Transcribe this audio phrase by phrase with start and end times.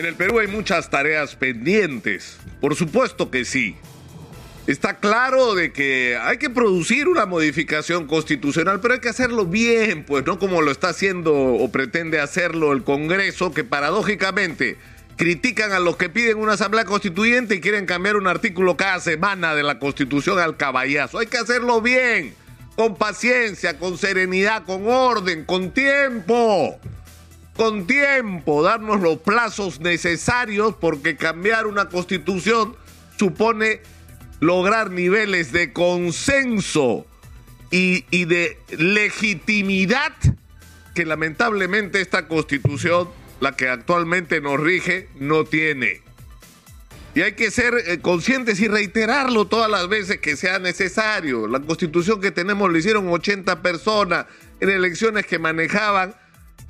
[0.00, 2.38] En el Perú hay muchas tareas pendientes.
[2.62, 3.76] Por supuesto que sí.
[4.66, 10.06] Está claro de que hay que producir una modificación constitucional, pero hay que hacerlo bien,
[10.06, 14.78] pues no como lo está haciendo o pretende hacerlo el Congreso, que paradójicamente
[15.16, 19.54] critican a los que piden una asamblea constituyente y quieren cambiar un artículo cada semana
[19.54, 21.18] de la Constitución al caballazo.
[21.18, 22.34] Hay que hacerlo bien,
[22.74, 26.80] con paciencia, con serenidad, con orden, con tiempo
[27.56, 32.76] con tiempo, darnos los plazos necesarios, porque cambiar una constitución
[33.18, 33.82] supone
[34.40, 37.06] lograr niveles de consenso
[37.70, 40.12] y, y de legitimidad
[40.94, 43.08] que lamentablemente esta constitución,
[43.40, 46.02] la que actualmente nos rige, no tiene.
[47.14, 51.48] Y hay que ser eh, conscientes y reiterarlo todas las veces que sea necesario.
[51.48, 54.26] La constitución que tenemos lo hicieron 80 personas
[54.60, 56.14] en elecciones que manejaban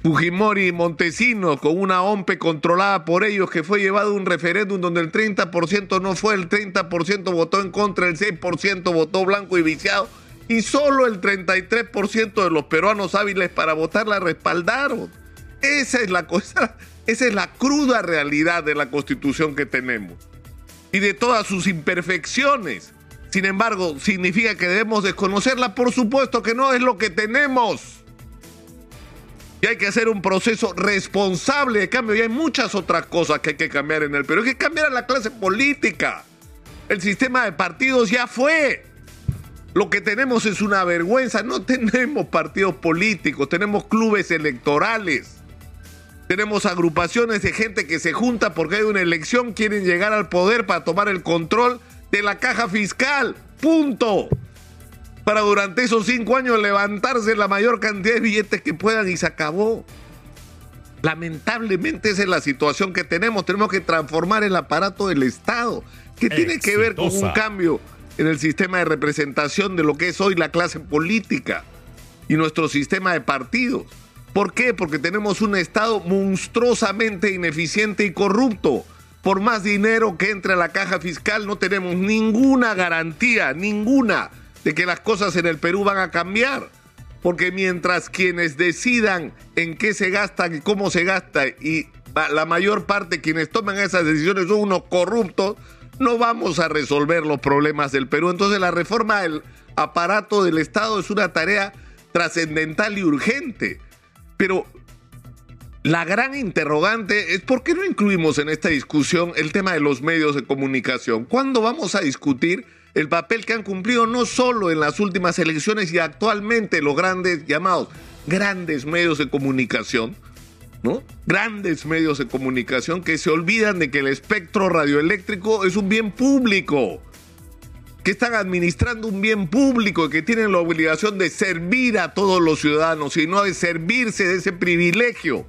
[0.03, 4.81] Fujimori y Montesinos con una OMPE controlada por ellos que fue llevado a un referéndum
[4.81, 9.63] donde el 30% no fue, el 30% votó en contra, el 6% votó blanco y
[9.63, 10.09] viciado
[10.49, 15.11] y solo el 33% de los peruanos hábiles para votar la respaldaron.
[15.61, 20.15] Esa es la cosa, esa es la cruda realidad de la constitución que tenemos
[20.93, 22.95] y de todas sus imperfecciones.
[23.31, 25.75] Sin embargo, ¿significa que debemos desconocerla?
[25.75, 28.00] Por supuesto que no es lo que tenemos.
[29.63, 32.17] Y hay que hacer un proceso responsable de cambio.
[32.17, 34.43] Y hay muchas otras cosas que hay que cambiar en el Perú.
[34.43, 36.25] Hay que cambiar a la clase política.
[36.89, 38.85] El sistema de partidos ya fue.
[39.75, 41.43] Lo que tenemos es una vergüenza.
[41.43, 45.37] No tenemos partidos políticos, tenemos clubes electorales.
[46.27, 50.65] Tenemos agrupaciones de gente que se junta porque hay una elección, quieren llegar al poder
[50.65, 51.81] para tomar el control
[52.13, 53.35] de la caja fiscal.
[53.61, 54.29] Punto
[55.31, 59.27] para durante esos cinco años levantarse la mayor cantidad de billetes que puedan y se
[59.27, 59.85] acabó.
[61.03, 63.45] Lamentablemente esa es la situación que tenemos.
[63.45, 65.85] Tenemos que transformar el aparato del Estado,
[66.19, 67.79] que tiene que ver con un cambio
[68.19, 71.63] en el sistema de representación de lo que es hoy la clase política
[72.27, 73.85] y nuestro sistema de partidos.
[74.33, 74.75] ¿Por qué?
[74.75, 78.85] Porque tenemos un Estado monstruosamente ineficiente y corrupto.
[79.23, 84.33] Por más dinero que entre a la caja fiscal no tenemos ninguna garantía, ninguna
[84.65, 86.69] de que las cosas en el Perú van a cambiar.
[87.23, 91.89] Porque mientras quienes decidan en qué se gasta y cómo se gasta y
[92.33, 95.57] la mayor parte quienes toman esas decisiones son unos corruptos,
[95.99, 98.31] no vamos a resolver los problemas del Perú.
[98.31, 99.43] Entonces la reforma del
[99.77, 101.75] aparato del Estado es una tarea
[102.13, 103.81] trascendental y urgente.
[104.39, 104.65] Pero
[105.83, 110.01] la gran interrogante es por qué no incluimos en esta discusión el tema de los
[110.01, 111.27] medios de comunicación.
[111.27, 112.67] ¿Cuándo vamos a discutir?
[112.95, 117.47] El papel que han cumplido no solo en las últimas elecciones y actualmente los grandes
[117.47, 117.89] llamados
[118.27, 120.17] grandes medios de comunicación,
[120.83, 121.03] ¿no?
[121.27, 126.13] Grandes medios de comunicación que se olvidan de que el espectro radioeléctrico es un bien
[126.13, 127.03] público,
[128.05, 132.41] que están administrando un bien público y que tienen la obligación de servir a todos
[132.41, 135.45] los ciudadanos y no de servirse de ese privilegio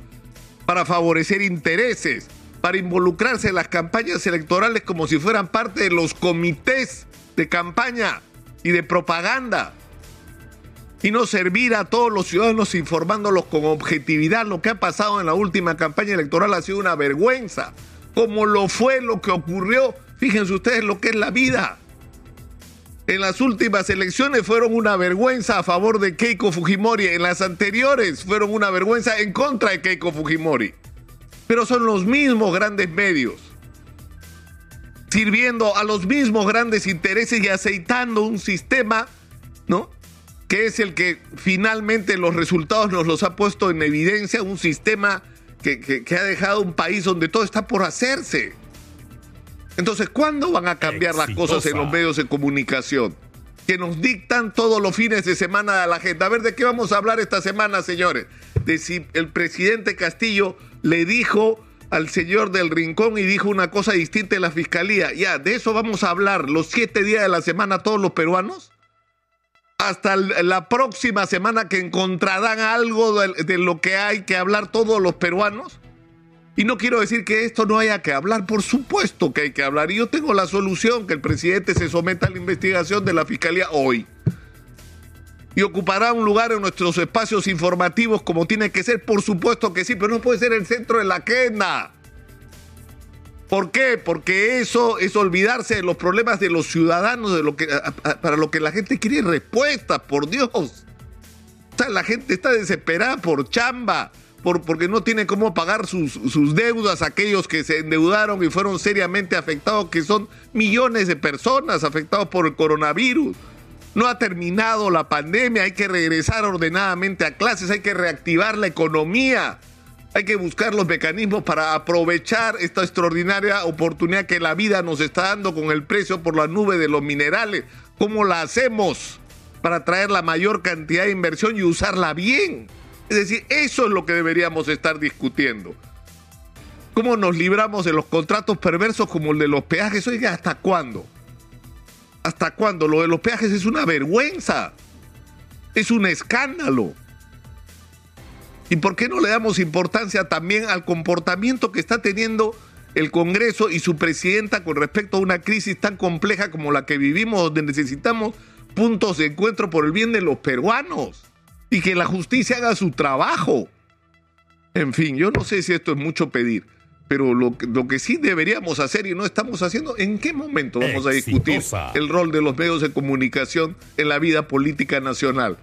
[0.66, 2.28] para favorecer intereses,
[2.59, 8.21] para involucrarse en las campañas electorales como si fueran parte de los comités de campaña
[8.63, 9.73] y de propaganda
[11.03, 14.45] y no servir a todos los ciudadanos informándolos con objetividad.
[14.45, 17.73] Lo que ha pasado en la última campaña electoral ha sido una vergüenza,
[18.13, 19.95] como lo fue lo que ocurrió.
[20.17, 21.79] Fíjense ustedes lo que es la vida.
[23.07, 28.23] En las últimas elecciones fueron una vergüenza a favor de Keiko Fujimori, en las anteriores
[28.23, 30.75] fueron una vergüenza en contra de Keiko Fujimori.
[31.47, 33.50] Pero son los mismos grandes medios
[35.11, 39.07] sirviendo a los mismos grandes intereses y aceitando un sistema,
[39.67, 39.89] ¿no?
[40.47, 45.22] Que es el que finalmente los resultados nos los ha puesto en evidencia, un sistema
[45.61, 48.53] que, ha dejado un país donde todo está por hacerse.
[49.77, 53.16] Entonces, ¿cuándo van a cambiar las cosas en los medios de comunicación?
[53.67, 56.23] Que nos dictan todos los fines de semana a la gente.
[56.23, 58.28] A ver, ¿de qué vamos a hablar esta semana, señores?
[58.66, 63.91] De si el presidente Castillo le dijo al señor del rincón y dijo una cosa
[63.91, 65.14] distinta en la fiscalía.
[65.14, 68.72] Ya, de eso vamos a hablar los siete días de la semana todos los peruanos.
[69.78, 75.16] Hasta la próxima semana que encontrarán algo de, lo que hay que hablar todos los
[75.16, 75.79] peruanos.
[76.55, 79.64] Y no quiero decir que esto no haya que hablar, por supuesto que hay que
[79.64, 79.91] hablar.
[79.91, 83.26] Y yo tengo la solución, que el presidente se someta a la investigación de la
[83.26, 84.05] fiscalía hoy
[85.55, 89.83] y ocupará un lugar en nuestros espacios informativos como tiene que ser, por supuesto que
[89.83, 91.93] sí, pero no puede ser el centro de la agenda.
[93.49, 93.97] ¿Por qué?
[93.97, 97.67] Porque eso es olvidarse de los problemas de los ciudadanos, de lo que
[98.21, 100.49] para lo que la gente quiere respuestas, por Dios.
[100.53, 100.69] O
[101.77, 106.55] sea, la gente está desesperada por chamba, por, porque no tienen cómo pagar sus, sus
[106.55, 112.29] deudas, aquellos que se endeudaron y fueron seriamente afectados, que son millones de personas afectados
[112.29, 113.35] por el coronavirus.
[113.93, 118.67] No ha terminado la pandemia, hay que regresar ordenadamente a clases, hay que reactivar la
[118.67, 119.59] economía,
[120.14, 125.23] hay que buscar los mecanismos para aprovechar esta extraordinaria oportunidad que la vida nos está
[125.23, 127.66] dando con el precio por la nube de los minerales.
[127.97, 129.20] ¿Cómo la hacemos
[129.61, 132.67] para traer la mayor cantidad de inversión y usarla bien?
[133.09, 135.76] Es decir, eso es lo que deberíamos estar discutiendo.
[136.94, 140.08] ¿Cómo nos libramos de los contratos perversos como el de los peajes?
[140.08, 141.05] Oiga, ¿hasta cuándo?
[142.31, 142.87] ¿Hasta cuándo?
[142.87, 144.72] Lo de los peajes es una vergüenza.
[145.75, 146.93] Es un escándalo.
[148.69, 152.55] ¿Y por qué no le damos importancia también al comportamiento que está teniendo
[152.95, 156.97] el Congreso y su presidenta con respecto a una crisis tan compleja como la que
[156.97, 158.34] vivimos, donde necesitamos
[158.73, 161.23] puntos de encuentro por el bien de los peruanos?
[161.72, 163.67] y que la justicia haga su trabajo.
[164.75, 166.67] En fin, yo no sé si esto es mucho pedir,
[167.11, 171.05] pero lo, lo que sí deberíamos hacer y no estamos haciendo, ¿en qué momento vamos
[171.05, 171.61] a discutir
[171.93, 175.58] el rol de los medios de comunicación en la vida política nacional?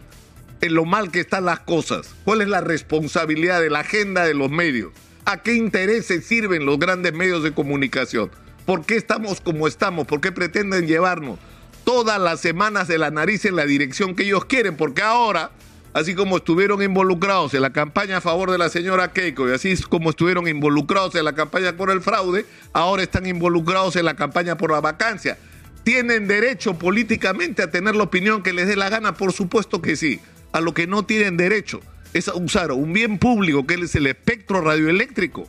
[0.61, 2.15] En lo mal que están las cosas.
[2.27, 4.93] ¿Cuál es la responsabilidad de la agenda de los medios?
[5.25, 8.31] ¿A qué intereses sirven los grandes medios de comunicación?
[8.67, 10.07] ¿Por qué estamos como estamos?
[10.07, 11.39] ¿Por qué pretenden llevarnos
[11.83, 14.77] todas las semanas de la nariz en la dirección que ellos quieren?
[14.77, 15.51] Porque ahora
[15.93, 19.77] así como estuvieron involucrados en la campaña a favor de la señora Keiko y así
[19.83, 24.57] como estuvieron involucrados en la campaña por el fraude, ahora están involucrados en la campaña
[24.57, 25.39] por la vacancia.
[25.85, 29.15] ¿Tienen derecho políticamente a tener la opinión que les dé la gana?
[29.15, 30.21] Por supuesto que sí.
[30.53, 31.81] A lo que no tienen derecho
[32.15, 35.47] es a usar un bien público que es el espectro radioeléctrico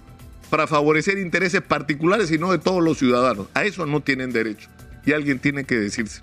[0.49, 3.47] para favorecer intereses particulares y no de todos los ciudadanos.
[3.53, 4.69] A eso no tienen derecho.
[5.05, 6.21] Y alguien tiene que decirse.